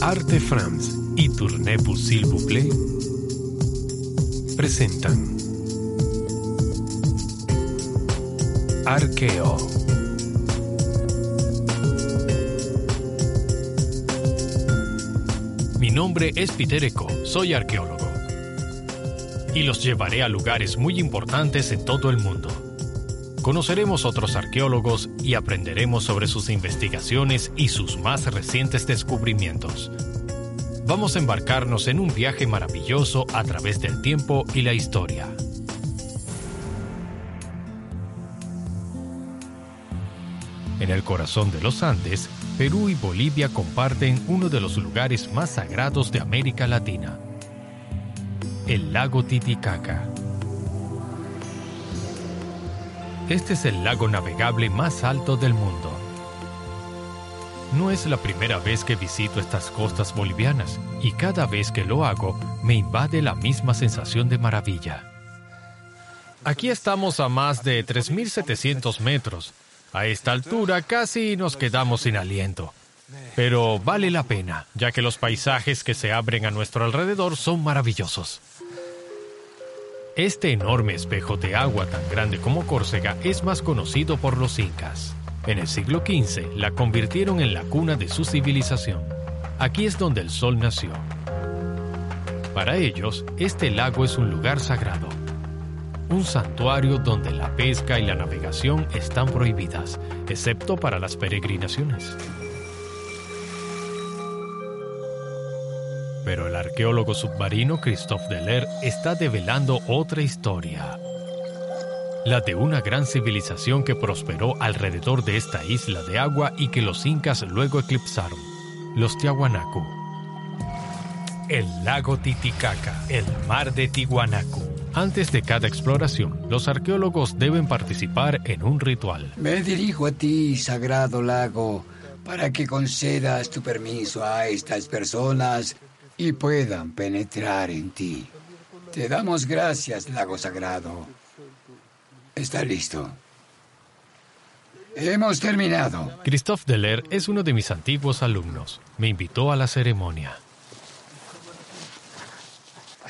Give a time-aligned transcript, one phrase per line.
[0.00, 2.68] Arte France y Tournez-vous s'il vous plaît
[4.56, 5.36] presentan
[8.86, 9.56] Arqueo.
[15.80, 17.96] Mi nombre es Peter Eco, soy arqueólogo.
[19.54, 22.65] Y los llevaré a lugares muy importantes en todo el mundo.
[23.46, 29.92] Conoceremos otros arqueólogos y aprenderemos sobre sus investigaciones y sus más recientes descubrimientos.
[30.84, 35.28] Vamos a embarcarnos en un viaje maravilloso a través del tiempo y la historia.
[40.80, 45.50] En el corazón de los Andes, Perú y Bolivia comparten uno de los lugares más
[45.50, 47.20] sagrados de América Latina,
[48.66, 50.15] el lago Titicaca.
[53.28, 55.90] Este es el lago navegable más alto del mundo.
[57.76, 62.04] No es la primera vez que visito estas costas bolivianas y cada vez que lo
[62.04, 65.10] hago me invade la misma sensación de maravilla.
[66.44, 69.52] Aquí estamos a más de 3.700 metros.
[69.92, 72.72] A esta altura casi nos quedamos sin aliento.
[73.34, 77.64] Pero vale la pena, ya que los paisajes que se abren a nuestro alrededor son
[77.64, 78.40] maravillosos.
[80.16, 85.14] Este enorme espejo de agua tan grande como Córcega es más conocido por los incas.
[85.46, 89.02] En el siglo XV la convirtieron en la cuna de su civilización.
[89.58, 90.88] Aquí es donde el sol nació.
[92.54, 95.06] Para ellos, este lago es un lugar sagrado,
[96.08, 102.16] un santuario donde la pesca y la navegación están prohibidas, excepto para las peregrinaciones.
[106.26, 110.98] Pero el arqueólogo submarino Christophe Deler está develando otra historia.
[112.24, 116.82] La de una gran civilización que prosperó alrededor de esta isla de agua y que
[116.82, 118.40] los incas luego eclipsaron,
[118.96, 119.84] los Tiahuanacu.
[121.48, 124.64] El lago Titicaca, el mar de Tiwanaku.
[124.94, 129.32] Antes de cada exploración, los arqueólogos deben participar en un ritual.
[129.36, 131.84] Me dirijo a ti, sagrado lago,
[132.24, 135.76] para que concedas tu permiso a estas personas
[136.16, 138.26] y puedan penetrar en ti.
[138.92, 141.06] Te damos gracias, lago sagrado.
[142.34, 143.10] Está listo.
[144.94, 146.20] Hemos terminado.
[146.24, 148.80] Christophe Deler es uno de mis antiguos alumnos.
[148.96, 150.38] Me invitó a la ceremonia.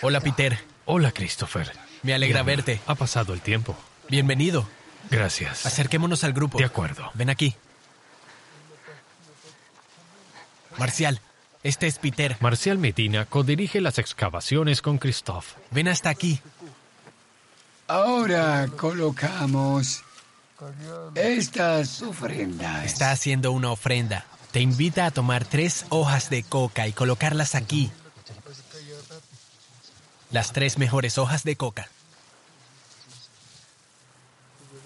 [0.03, 0.59] Hola, Peter.
[0.85, 1.73] Hola, Christopher.
[2.03, 2.81] Me alegra verte.
[2.87, 3.77] Ha pasado el tiempo.
[4.09, 4.67] Bienvenido.
[5.11, 5.65] Gracias.
[5.65, 6.59] Acerquémonos al grupo.
[6.59, 7.11] De acuerdo.
[7.15, 7.55] Ven aquí.
[10.79, 11.21] Marcial,
[11.63, 12.37] este es Peter.
[12.41, 15.55] Marcial Medina codirige las excavaciones con Christophe.
[15.71, 16.41] Ven hasta aquí.
[17.89, 20.03] Ahora colocamos
[21.15, 22.85] estas ofrendas.
[22.85, 24.27] Está haciendo una ofrenda.
[24.51, 27.91] Te invita a tomar tres hojas de coca y colocarlas aquí.
[30.31, 31.89] Las tres mejores hojas de coca.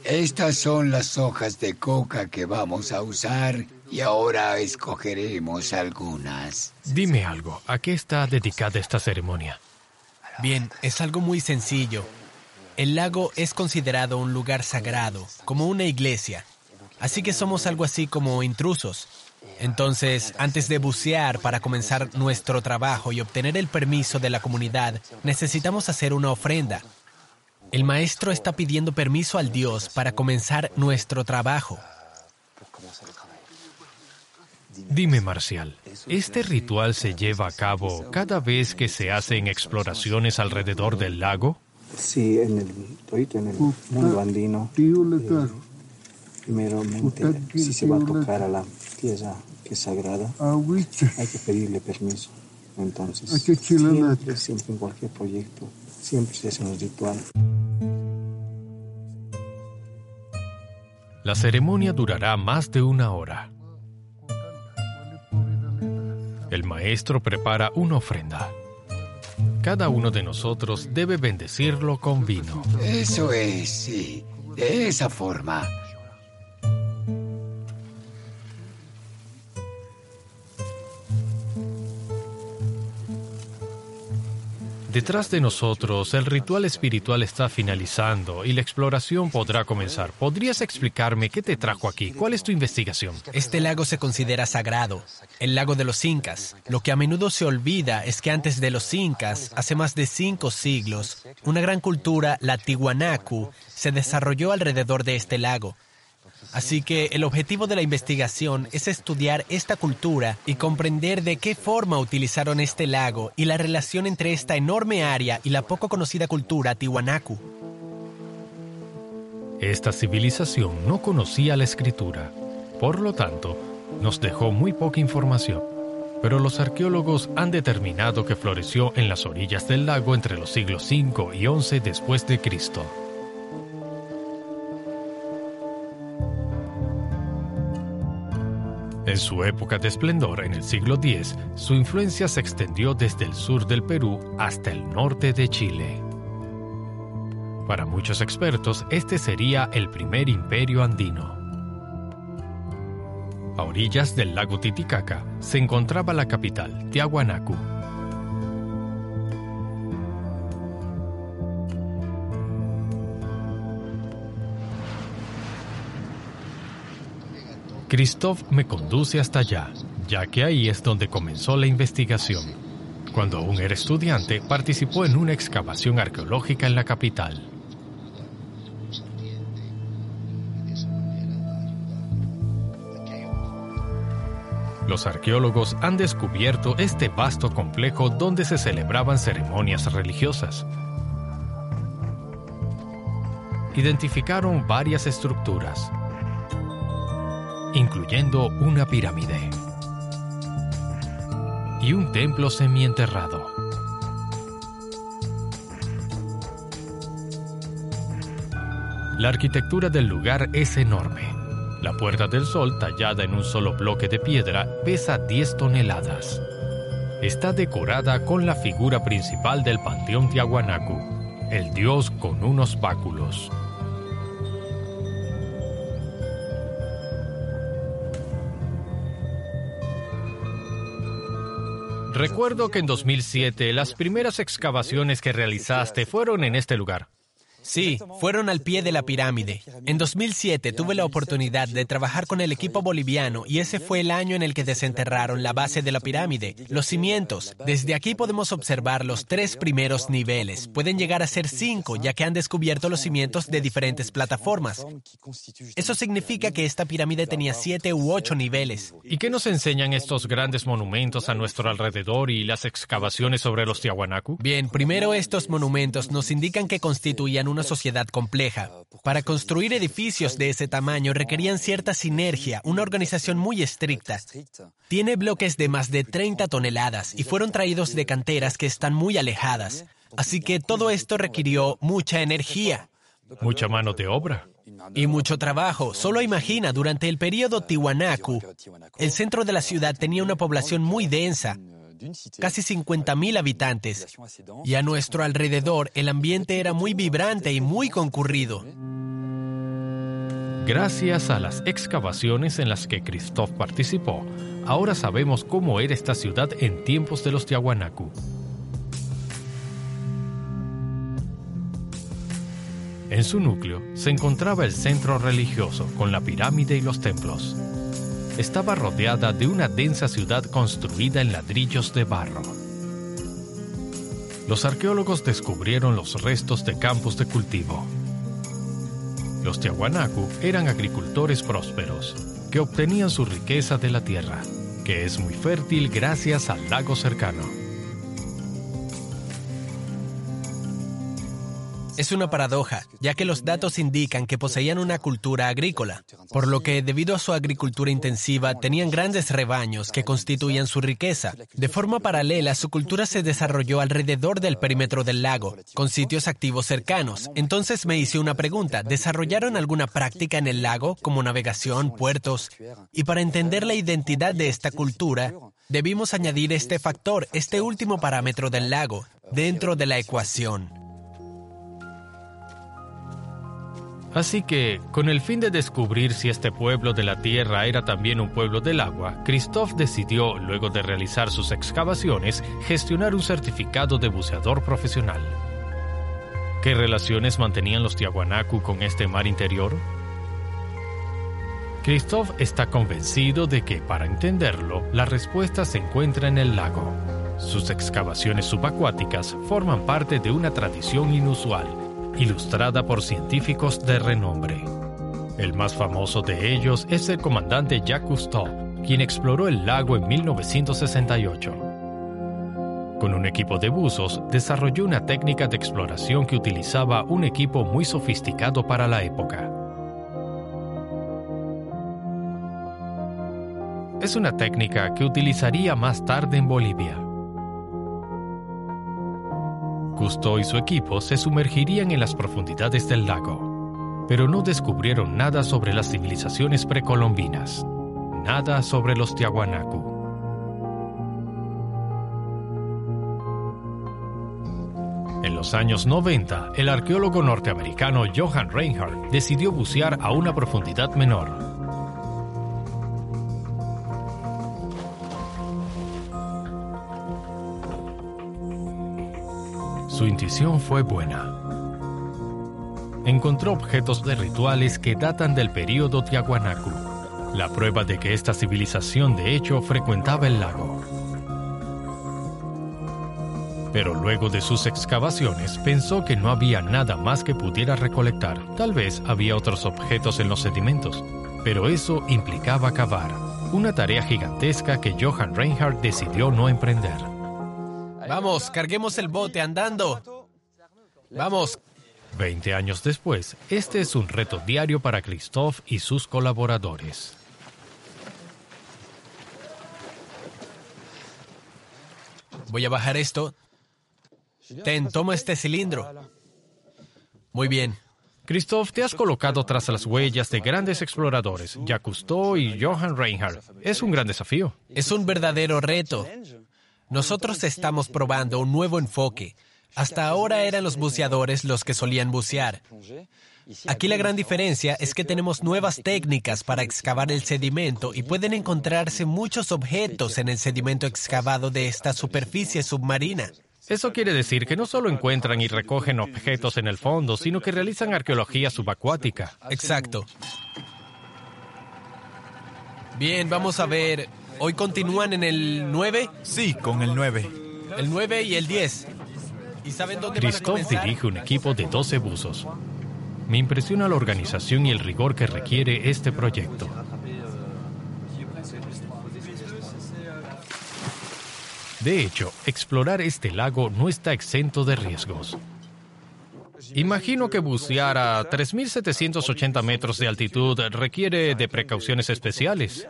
[0.04, 6.72] Estas son las hojas de coca que vamos a usar y ahora escogeremos algunas.
[6.84, 9.60] Dime algo, ¿a qué está dedicada esta ceremonia?
[10.38, 12.04] Bien, es algo muy sencillo.
[12.76, 16.44] El lago es considerado un lugar sagrado, como una iglesia.
[17.00, 19.08] Así que somos algo así como intrusos.
[19.58, 25.00] Entonces, antes de bucear para comenzar nuestro trabajo y obtener el permiso de la comunidad,
[25.22, 26.82] necesitamos hacer una ofrenda.
[27.72, 31.78] El maestro está pidiendo permiso al Dios para comenzar nuestro trabajo.
[34.88, 35.76] Dime, Marcial,
[36.08, 41.58] ¿este ritual se lleva a cabo cada vez que se hacen exploraciones alrededor del lago?
[41.96, 42.68] Sí, en el,
[43.12, 43.56] en el
[43.90, 44.70] mundo andino.
[44.76, 45.48] eh,
[46.44, 48.64] primeramente, si se va a tocar a la
[49.00, 49.34] tierra
[49.64, 52.30] que es sagrada, hay que pedirle permiso.
[52.78, 53.30] Entonces,
[53.60, 55.68] siempre, siempre en cualquier proyecto,
[56.00, 57.16] siempre se hace un ritual.
[61.22, 63.52] La ceremonia durará más de una hora.
[66.50, 68.50] El maestro prepara una ofrenda.
[69.62, 72.62] Cada uno de nosotros debe bendecirlo con vino.
[72.82, 74.24] Eso es, sí.
[74.56, 75.68] De esa forma.
[84.92, 90.10] Detrás de nosotros, el ritual espiritual está finalizando y la exploración podrá comenzar.
[90.10, 92.10] ¿Podrías explicarme qué te trajo aquí?
[92.10, 93.14] ¿Cuál es tu investigación?
[93.32, 95.04] Este lago se considera sagrado,
[95.38, 96.56] el lago de los incas.
[96.66, 100.06] Lo que a menudo se olvida es que antes de los incas, hace más de
[100.06, 105.76] cinco siglos, una gran cultura, la Tiwanaku, se desarrolló alrededor de este lago.
[106.52, 111.54] Así que el objetivo de la investigación es estudiar esta cultura y comprender de qué
[111.54, 116.26] forma utilizaron este lago y la relación entre esta enorme área y la poco conocida
[116.26, 117.38] cultura Tiwanaku.
[119.60, 122.32] Esta civilización no conocía la escritura,
[122.80, 123.56] por lo tanto,
[124.00, 125.62] nos dejó muy poca información.
[126.22, 130.84] Pero los arqueólogos han determinado que floreció en las orillas del lago entre los siglos
[130.84, 132.84] 5 y 11 después de Cristo.
[139.10, 143.34] En su época de esplendor en el siglo X, su influencia se extendió desde el
[143.34, 146.00] sur del Perú hasta el norte de Chile.
[147.66, 151.24] Para muchos expertos, este sería el primer imperio andino.
[153.58, 157.56] A orillas del lago Titicaca se encontraba la capital, Tiahuanacu,
[167.90, 169.72] Christoph me conduce hasta allá,
[170.06, 172.44] ya que ahí es donde comenzó la investigación.
[173.12, 177.48] Cuando aún era estudiante, participó en una excavación arqueológica en la capital.
[184.86, 190.64] Los arqueólogos han descubierto este vasto complejo donde se celebraban ceremonias religiosas.
[193.74, 195.90] Identificaron varias estructuras,
[197.74, 199.50] incluyendo una pirámide
[201.80, 203.46] y un templo semienterrado.
[209.18, 211.22] La arquitectura del lugar es enorme.
[211.82, 216.40] La Puerta del Sol, tallada en un solo bloque de piedra, pesa 10 toneladas.
[217.22, 223.50] Está decorada con la figura principal del Panteón Tiahuanacu, el dios con unos báculos.
[232.20, 237.08] Recuerdo que en 2007 las primeras excavaciones que realizaste fueron en este lugar.
[237.62, 239.62] Sí, fueron al pie de la pirámide.
[239.86, 244.10] En 2007 tuve la oportunidad de trabajar con el equipo boliviano y ese fue el
[244.10, 247.56] año en el que desenterraron la base de la pirámide, los cimientos.
[247.66, 250.68] Desde aquí podemos observar los tres primeros niveles.
[250.68, 254.86] Pueden llegar a ser cinco ya que han descubierto los cimientos de diferentes plataformas.
[255.76, 258.94] Eso significa que esta pirámide tenía siete u ocho niveles.
[259.04, 263.80] ¿Y qué nos enseñan estos grandes monumentos a nuestro alrededor y las excavaciones sobre los
[263.80, 264.38] Tiahuanacu?
[264.40, 268.70] Bien, primero estos monumentos nos indican que constituían una sociedad compleja.
[269.02, 274.18] Para construir edificios de ese tamaño requerían cierta sinergia, una organización muy estricta.
[274.88, 279.18] Tiene bloques de más de 30 toneladas y fueron traídos de canteras que están muy
[279.18, 279.86] alejadas.
[280.16, 282.88] Así que todo esto requirió mucha energía.
[283.40, 284.48] Mucha mano de obra.
[284.94, 285.94] Y mucho trabajo.
[285.94, 288.40] Solo imagina, durante el periodo Tiwanaku,
[288.98, 291.58] el centro de la ciudad tenía una población muy densa
[292.38, 294.06] casi 50.000 habitantes,
[294.64, 298.64] y a nuestro alrededor el ambiente era muy vibrante y muy concurrido.
[300.66, 304.24] Gracias a las excavaciones en las que Christoph participó,
[304.66, 308.10] ahora sabemos cómo era esta ciudad en tiempos de los Tiahuanacu.
[313.10, 317.56] En su núcleo se encontraba el centro religioso con la pirámide y los templos
[318.40, 322.42] estaba rodeada de una densa ciudad construida en ladrillos de barro.
[324.48, 327.84] Los arqueólogos descubrieron los restos de campos de cultivo.
[329.44, 332.16] Los Tiahuanacu eran agricultores prósperos
[332.50, 334.40] que obtenían su riqueza de la tierra,
[334.84, 337.59] que es muy fértil gracias al lago cercano.
[342.00, 346.60] Es una paradoja, ya que los datos indican que poseían una cultura agrícola, por lo
[346.60, 351.34] que debido a su agricultura intensiva tenían grandes rebaños que constituían su riqueza.
[351.52, 356.64] De forma paralela, su cultura se desarrolló alrededor del perímetro del lago, con sitios activos
[356.64, 357.30] cercanos.
[357.34, 362.50] Entonces me hice una pregunta, ¿desarrollaron alguna práctica en el lago, como navegación, puertos?
[362.94, 365.34] Y para entender la identidad de esta cultura,
[365.68, 370.79] debimos añadir este factor, este último parámetro del lago, dentro de la ecuación.
[374.12, 378.20] Así que, con el fin de descubrir si este pueblo de la tierra era también
[378.20, 384.08] un pueblo del agua, Christoph decidió, luego de realizar sus excavaciones, gestionar un certificado de
[384.08, 385.20] buceador profesional.
[386.62, 389.76] ¿Qué relaciones mantenían los Tiahuanacu con este mar interior?
[391.84, 396.92] Christoph está convencido de que, para entenderlo, la respuesta se encuentra en el lago.
[397.38, 401.66] Sus excavaciones subacuáticas forman parte de una tradición inusual,
[402.18, 404.64] ilustrada por científicos de renombre.
[405.38, 408.46] El más famoso de ellos es el comandante Jacques Cousteau,
[408.84, 411.54] quien exploró el lago en 1968.
[413.00, 417.86] Con un equipo de buzos, desarrolló una técnica de exploración que utilizaba un equipo muy
[417.86, 419.50] sofisticado para la época.
[424.02, 427.09] Es una técnica que utilizaría más tarde en Bolivia.
[430.00, 435.42] Cousteau y su equipo se sumergirían en las profundidades del lago, pero no descubrieron nada
[435.42, 437.66] sobre las civilizaciones precolombinas,
[438.24, 439.84] nada sobre los Tiahuanacu.
[445.22, 451.49] En los años 90, el arqueólogo norteamericano Johann Reinhardt decidió bucear a una profundidad menor,
[460.28, 461.32] Fue buena.
[463.06, 466.70] Encontró objetos de rituales que datan del período Tiahuanacu,
[467.34, 470.82] la prueba de que esta civilización de hecho frecuentaba el lago.
[473.72, 478.38] Pero luego de sus excavaciones pensó que no había nada más que pudiera recolectar.
[478.56, 481.02] Tal vez había otros objetos en los sedimentos,
[481.44, 483.10] pero eso implicaba cavar,
[483.52, 487.09] una tarea gigantesca que Johann Reinhardt decidió no emprender.
[488.10, 490.28] Vamos, carguemos el bote andando.
[491.10, 491.60] Vamos.
[492.18, 497.16] Veinte años después, este es un reto diario para Christoph y sus colaboradores.
[502.48, 503.32] Voy a bajar esto.
[504.64, 505.88] Ten, toma este cilindro.
[507.30, 507.78] Muy bien.
[508.24, 513.44] Christoph, te has colocado tras las huellas de grandes exploradores, Jacques Cousteau y Johann Reinhardt.
[513.60, 514.52] Es un gran desafío.
[514.68, 516.08] Es un verdadero reto.
[516.90, 519.36] Nosotros estamos probando un nuevo enfoque.
[519.76, 522.62] Hasta ahora eran los buceadores los que solían bucear.
[523.68, 528.32] Aquí la gran diferencia es que tenemos nuevas técnicas para excavar el sedimento y pueden
[528.32, 533.30] encontrarse muchos objetos en el sedimento excavado de esta superficie submarina.
[533.68, 537.52] Eso quiere decir que no solo encuentran y recogen objetos en el fondo, sino que
[537.52, 539.38] realizan arqueología subacuática.
[539.48, 540.04] Exacto.
[542.98, 544.08] Bien, vamos a ver.
[544.42, 546.08] ¿Hoy continúan en el 9?
[546.22, 547.30] Sí, con el 9.
[547.76, 548.86] El 9 y el 10.
[549.66, 552.46] ¿Y saben dónde Christoph dirige un equipo de 12 buzos.
[553.28, 556.66] Me impresiona la organización y el rigor que requiere este proyecto.
[561.80, 565.36] De hecho, explorar este lago no está exento de riesgos.
[566.74, 572.88] Imagino que bucear a 3.780 metros de altitud requiere de precauciones especiales.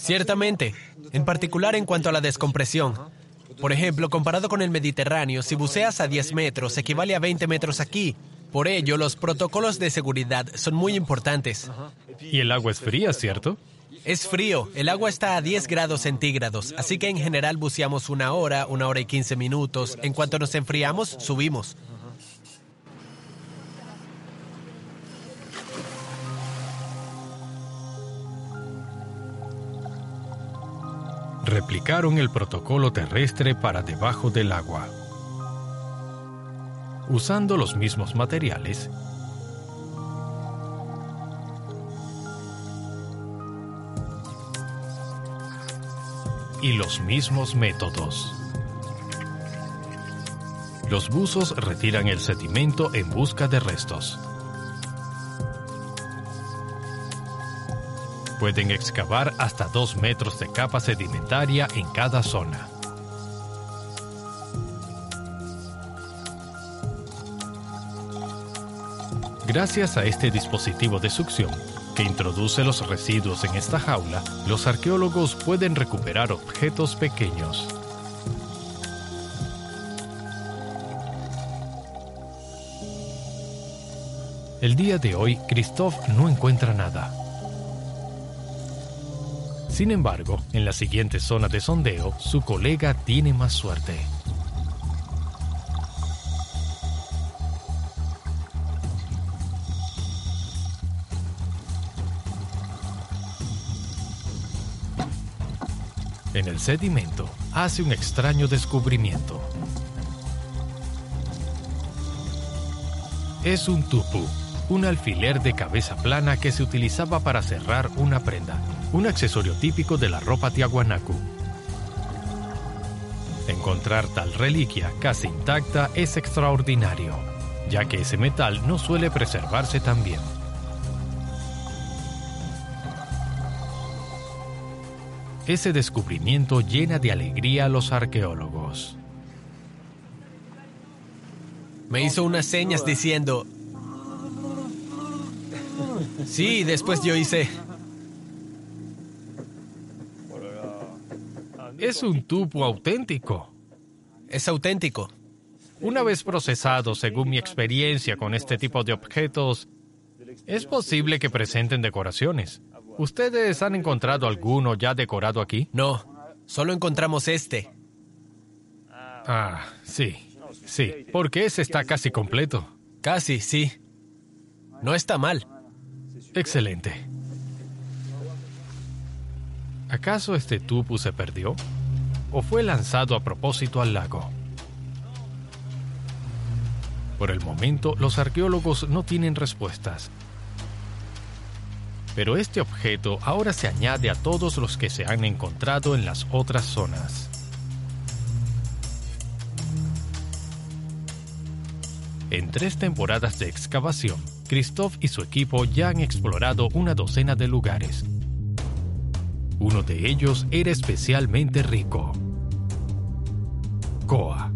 [0.00, 0.74] Ciertamente,
[1.12, 2.94] en particular en cuanto a la descompresión.
[3.60, 7.80] Por ejemplo, comparado con el Mediterráneo, si buceas a 10 metros equivale a 20 metros
[7.80, 8.16] aquí.
[8.50, 11.70] Por ello, los protocolos de seguridad son muy importantes.
[12.20, 13.58] Y el agua es fría, ¿cierto?
[14.04, 18.32] Es frío, el agua está a 10 grados centígrados, así que en general buceamos una
[18.32, 19.98] hora, una hora y 15 minutos.
[20.02, 21.76] En cuanto nos enfriamos, subimos.
[31.50, 34.88] Replicaron el protocolo terrestre para debajo del agua.
[37.08, 38.88] Usando los mismos materiales,
[46.62, 48.34] y los mismos métodos.
[50.90, 54.18] Los buzos retiran el sedimento en busca de restos.
[58.40, 62.68] Pueden excavar hasta dos metros de capa sedimentaria en cada zona.
[69.46, 71.50] Gracias a este dispositivo de succión,
[71.94, 77.68] que introduce los residuos en esta jaula, los arqueólogos pueden recuperar objetos pequeños.
[84.62, 87.19] El día de hoy, Christoph no encuentra nada.
[89.70, 93.98] Sin embargo, en las siguientes zonas de sondeo, su colega tiene más suerte.
[106.34, 109.40] En el sedimento hace un extraño descubrimiento.
[113.44, 114.26] Es un tupú,
[114.68, 118.60] un alfiler de cabeza plana que se utilizaba para cerrar una prenda
[118.92, 121.14] un accesorio típico de la ropa tiahuanacu.
[123.48, 127.14] Encontrar tal reliquia casi intacta es extraordinario,
[127.68, 130.20] ya que ese metal no suele preservarse tan bien.
[135.46, 138.96] Ese descubrimiento llena de alegría a los arqueólogos.
[141.88, 143.46] Me hizo unas señas diciendo...
[146.24, 147.48] Sí, después yo hice...
[151.80, 153.54] Es un tubo auténtico.
[154.28, 155.08] Es auténtico.
[155.80, 159.66] Una vez procesado, según mi experiencia con este tipo de objetos,
[160.46, 162.60] es posible que presenten decoraciones.
[162.98, 165.70] ¿Ustedes han encontrado alguno ya decorado aquí?
[165.72, 166.04] No,
[166.44, 167.70] solo encontramos este.
[168.90, 170.16] Ah, sí,
[170.66, 172.68] sí, porque ese está casi completo.
[173.00, 173.72] Casi, sí.
[174.82, 175.46] No está mal.
[176.34, 177.09] Excelente.
[179.90, 181.56] ¿Acaso este tupu se perdió?
[182.30, 184.30] ¿O fue lanzado a propósito al lago?
[187.18, 190.10] Por el momento, los arqueólogos no tienen respuestas.
[192.14, 196.26] Pero este objeto ahora se añade a todos los que se han encontrado en las
[196.30, 197.28] otras zonas.
[202.30, 207.48] En tres temporadas de excavación, Christoph y su equipo ya han explorado una docena de
[207.48, 208.04] lugares,
[209.60, 212.12] uno de ellos era especialmente rico.
[214.06, 214.50] Coa.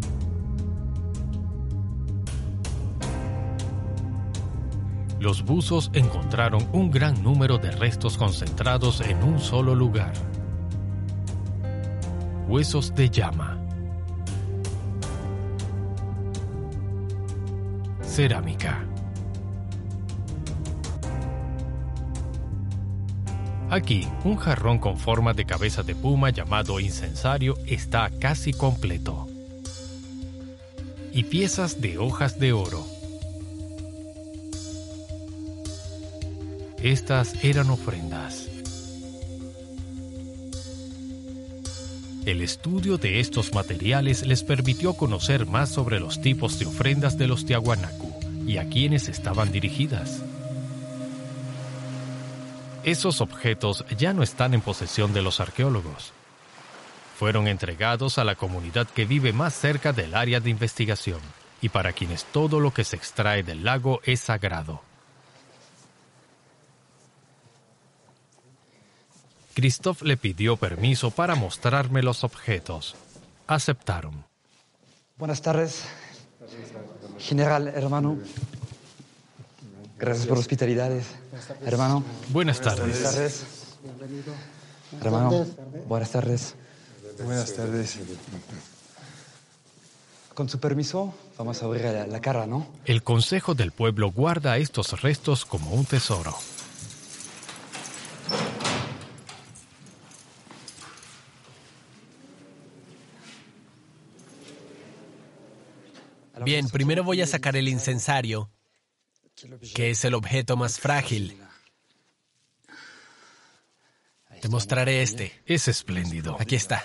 [5.19, 10.13] Los buzos encontraron un gran número de restos concentrados en un solo lugar.
[12.47, 13.59] Huesos de llama.
[18.01, 18.85] Cerámica.
[23.75, 29.27] Aquí, un jarrón con forma de cabeza de puma llamado incensario está casi completo.
[31.11, 32.87] Y piezas de hojas de oro.
[36.81, 38.47] Estas eran ofrendas.
[42.25, 47.27] El estudio de estos materiales les permitió conocer más sobre los tipos de ofrendas de
[47.27, 48.13] los Tiahuanacu
[48.47, 50.23] y a quienes estaban dirigidas.
[52.85, 56.13] Esos objetos ya no están en posesión de los arqueólogos.
[57.17, 61.19] Fueron entregados a la comunidad que vive más cerca del área de investigación
[61.61, 64.83] y para quienes todo lo que se extrae del lago es sagrado.
[69.55, 72.93] Christoph le pidió permiso para mostrarme los objetos.
[73.47, 74.25] Aceptaron.
[75.17, 75.85] Buenas tardes,
[77.17, 78.19] general hermano.
[80.05, 81.07] Gracias por hospitalidades,
[81.65, 82.03] hermano.
[82.29, 82.79] Buenas tardes.
[82.79, 83.43] Buenas tardes.
[85.01, 85.47] Hermano,
[85.87, 86.55] buenas tardes.
[87.23, 87.97] Buenas tardes.
[90.35, 92.67] Con su permiso, vamos a abrir la, la cara, ¿no?
[92.85, 96.35] El Consejo del Pueblo guarda estos restos como un tesoro.
[106.43, 108.51] Bien, primero voy a sacar el incensario,
[109.73, 111.41] que es el objeto más frágil.
[114.41, 115.31] Te mostraré este.
[115.45, 116.37] Es espléndido.
[116.39, 116.83] Aquí está.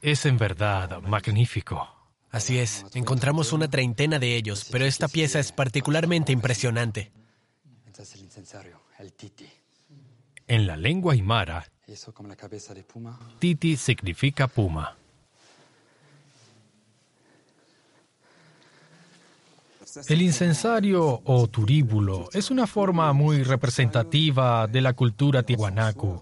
[0.00, 1.90] Es en verdad magnífico.
[2.30, 7.12] Así es, encontramos una treintena de ellos, pero esta pieza es particularmente impresionante.
[7.96, 9.48] Es el incensario, el titi.
[10.48, 13.18] En la lengua aymara, Y eso como la cabeza de puma.
[13.38, 14.96] titi significa puma.
[20.08, 26.20] El incensario o turíbulo es una forma muy representativa de la cultura tiahuanacu.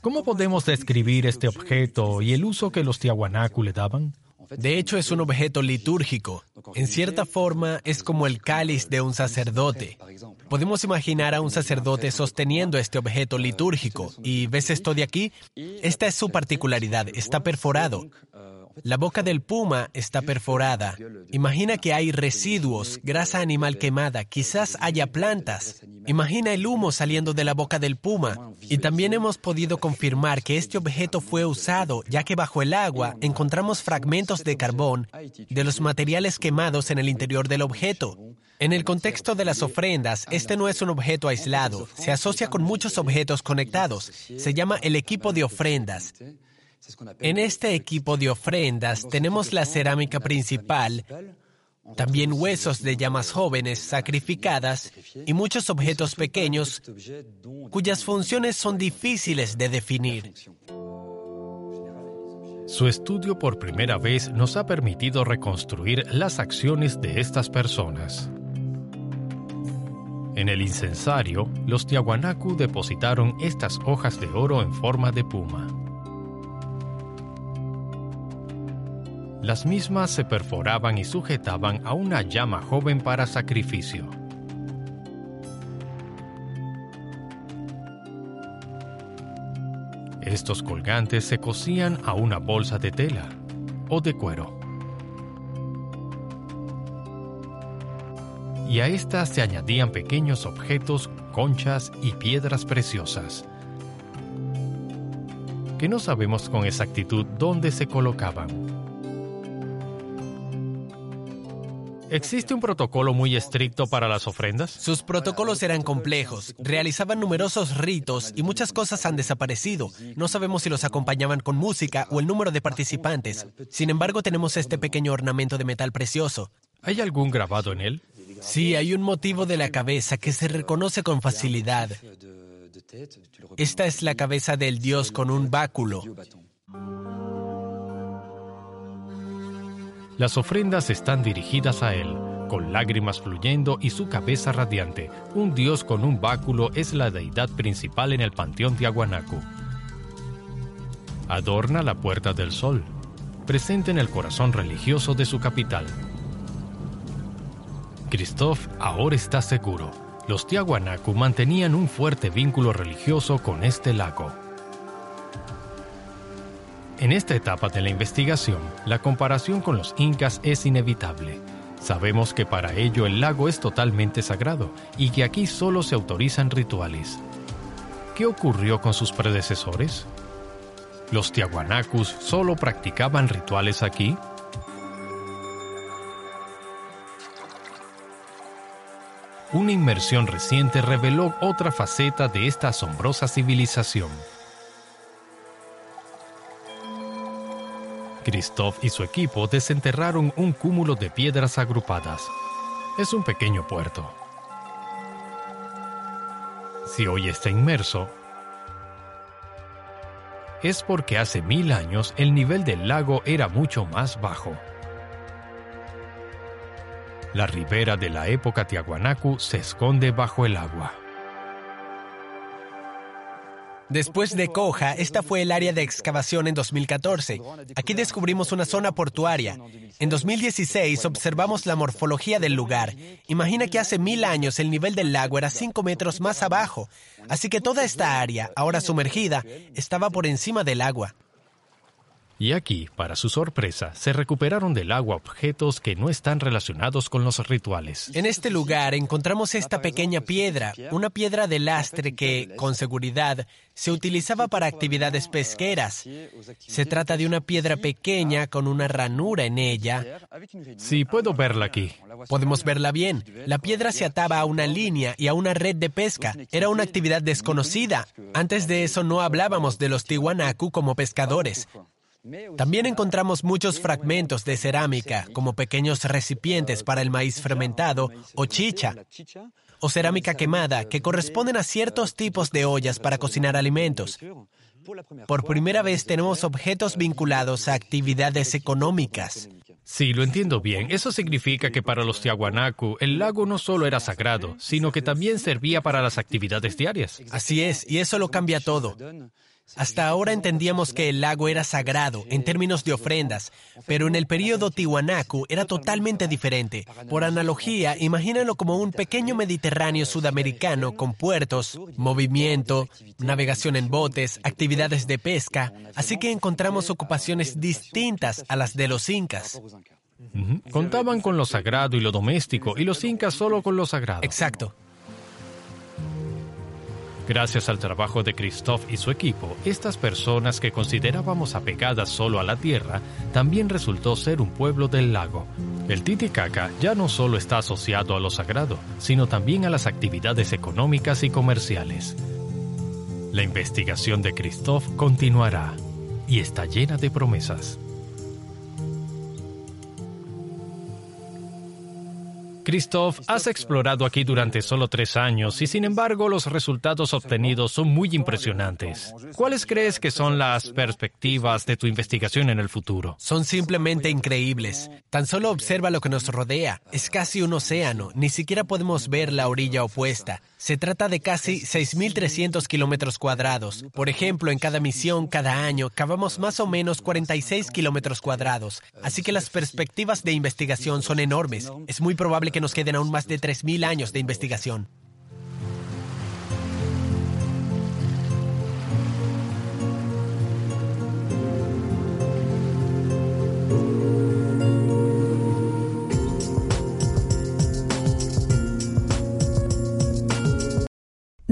[0.00, 4.12] ¿Cómo podemos describir este objeto y el uso que los tiahuanacu le daban?
[4.50, 6.44] De hecho, es un objeto litúrgico.
[6.74, 9.98] En cierta forma, es como el cáliz de un sacerdote.
[10.48, 14.12] Podemos imaginar a un sacerdote sosteniendo este objeto litúrgico.
[14.22, 15.32] ¿Y ves esto de aquí?
[15.54, 17.08] Esta es su particularidad.
[17.14, 18.08] Está perforado.
[18.82, 20.96] La boca del puma está perforada.
[21.30, 25.82] Imagina que hay residuos, grasa animal quemada, quizás haya plantas.
[26.06, 28.52] Imagina el humo saliendo de la boca del puma.
[28.60, 33.16] Y también hemos podido confirmar que este objeto fue usado, ya que bajo el agua
[33.20, 35.08] encontramos fragmentos de carbón
[35.48, 38.18] de los materiales quemados en el interior del objeto.
[38.60, 42.62] En el contexto de las ofrendas, este no es un objeto aislado, se asocia con
[42.62, 44.04] muchos objetos conectados.
[44.04, 46.14] Se llama el equipo de ofrendas.
[47.20, 51.04] En este equipo de ofrendas tenemos la cerámica principal,
[51.96, 54.92] también huesos de llamas jóvenes sacrificadas
[55.26, 56.82] y muchos objetos pequeños
[57.70, 60.32] cuyas funciones son difíciles de definir.
[62.66, 68.30] Su estudio por primera vez nos ha permitido reconstruir las acciones de estas personas.
[70.34, 75.83] En el incensario, los Tiahuanacu depositaron estas hojas de oro en forma de puma.
[79.44, 84.08] Las mismas se perforaban y sujetaban a una llama joven para sacrificio.
[90.22, 93.28] Estos colgantes se cosían a una bolsa de tela
[93.90, 94.58] o de cuero.
[98.66, 103.44] Y a estas se añadían pequeños objetos, conchas y piedras preciosas,
[105.78, 108.93] que no sabemos con exactitud dónde se colocaban.
[112.14, 114.70] ¿Existe un protocolo muy estricto para las ofrendas?
[114.70, 119.90] Sus protocolos eran complejos, realizaban numerosos ritos y muchas cosas han desaparecido.
[120.14, 123.48] No sabemos si los acompañaban con música o el número de participantes.
[123.68, 126.52] Sin embargo, tenemos este pequeño ornamento de metal precioso.
[126.82, 128.02] ¿Hay algún grabado en él?
[128.40, 131.90] Sí, hay un motivo de la cabeza que se reconoce con facilidad.
[133.56, 136.04] Esta es la cabeza del dios con un báculo.
[140.16, 142.16] Las ofrendas están dirigidas a él,
[142.48, 145.10] con lágrimas fluyendo y su cabeza radiante.
[145.34, 149.42] Un dios con un báculo es la deidad principal en el panteón de.
[151.28, 152.84] Adorna la Puerta del Sol,
[153.44, 155.86] presente en el corazón religioso de su capital.
[158.08, 159.90] Christoph ahora está seguro.
[160.28, 164.43] Los Tiahuanacu mantenían un fuerte vínculo religioso con este lago.
[167.04, 171.38] En esta etapa de la investigación, la comparación con los incas es inevitable.
[171.78, 176.50] Sabemos que para ello el lago es totalmente sagrado y que aquí solo se autorizan
[176.50, 177.18] rituales.
[178.14, 180.06] ¿Qué ocurrió con sus predecesores?
[181.10, 184.16] ¿Los tiahuanacus solo practicaban rituales aquí?
[189.52, 194.08] Una inmersión reciente reveló otra faceta de esta asombrosa civilización.
[198.24, 202.26] Christoph y su equipo desenterraron un cúmulo de piedras agrupadas.
[202.98, 204.10] Es un pequeño puerto.
[206.86, 208.08] Si hoy está inmerso,
[210.62, 214.56] es porque hace mil años el nivel del lago era mucho más bajo.
[217.34, 221.03] La ribera de la época Tiahuanacu se esconde bajo el agua.
[223.94, 227.40] Después de Coja, esta fue el área de excavación en 2014.
[227.76, 229.56] Aquí descubrimos una zona portuaria.
[230.00, 232.96] En 2016 observamos la morfología del lugar.
[233.28, 236.88] Imagina que hace mil años el nivel del lago era cinco metros más abajo,
[237.28, 239.44] así que toda esta área, ahora sumergida,
[239.76, 241.14] estaba por encima del agua.
[242.38, 247.24] Y aquí, para su sorpresa, se recuperaron del agua objetos que no están relacionados con
[247.24, 248.10] los rituales.
[248.14, 253.92] En este lugar encontramos esta pequeña piedra, una piedra de lastre que, con seguridad, se
[253.92, 256.08] utilizaba para actividades pesqueras.
[256.58, 260.04] Se trata de una piedra pequeña con una ranura en ella.
[260.76, 261.92] Sí, puedo verla aquí.
[262.28, 263.24] Podemos verla bien.
[263.46, 266.34] La piedra se ataba a una línea y a una red de pesca.
[266.50, 268.06] Era una actividad desconocida.
[268.32, 271.68] Antes de eso no hablábamos de los Tiwanaku como pescadores.
[272.56, 278.94] También encontramos muchos fragmentos de cerámica, como pequeños recipientes para el maíz fermentado o chicha,
[279.80, 284.18] o cerámica quemada, que corresponden a ciertos tipos de ollas para cocinar alimentos.
[285.26, 289.48] Por primera vez tenemos objetos vinculados a actividades económicas.
[289.82, 290.90] Sí, lo entiendo bien.
[290.90, 295.38] Eso significa que para los Tiahuanacu el lago no solo era sagrado, sino que también
[295.38, 297.22] servía para las actividades diarias.
[297.30, 298.96] Así es, y eso lo cambia todo.
[299.76, 303.52] Hasta ahora entendíamos que el lago era sagrado en términos de ofrendas,
[303.86, 306.86] pero en el período Tiwanaku era totalmente diferente.
[307.08, 315.06] Por analogía, imagínalo como un pequeño Mediterráneo sudamericano con puertos, movimiento, navegación en botes, actividades
[315.06, 319.60] de pesca, así que encontramos ocupaciones distintas a las de los incas.
[320.70, 324.22] Contaban con lo sagrado y lo doméstico, y los incas solo con lo sagrado.
[324.22, 324.74] Exacto.
[327.26, 332.42] Gracias al trabajo de Christoph y su equipo, estas personas que considerábamos apegadas solo a
[332.42, 333.00] la tierra,
[333.32, 335.46] también resultó ser un pueblo del lago.
[335.88, 340.52] El Titicaca ya no solo está asociado a lo sagrado, sino también a las actividades
[340.52, 342.14] económicas y comerciales.
[343.32, 345.74] La investigación de Christoph continuará.
[346.26, 347.78] y está llena de promesas.
[352.64, 357.88] Christoph, has explorado aquí durante solo tres años y sin embargo los resultados obtenidos son
[357.88, 359.14] muy impresionantes.
[359.36, 363.16] ¿Cuáles crees que son las perspectivas de tu investigación en el futuro?
[363.18, 364.90] Son simplemente increíbles.
[365.10, 366.80] Tan solo observa lo que nos rodea.
[366.90, 370.40] Es casi un océano, ni siquiera podemos ver la orilla opuesta.
[370.64, 373.84] Se trata de casi 6.300 kilómetros cuadrados.
[373.92, 378.82] Por ejemplo, en cada misión, cada año, cavamos más o menos 46 kilómetros cuadrados.
[379.02, 381.70] Así que las perspectivas de investigación son enormes.
[381.86, 384.88] Es muy probable que nos queden aún más de 3.000 años de investigación.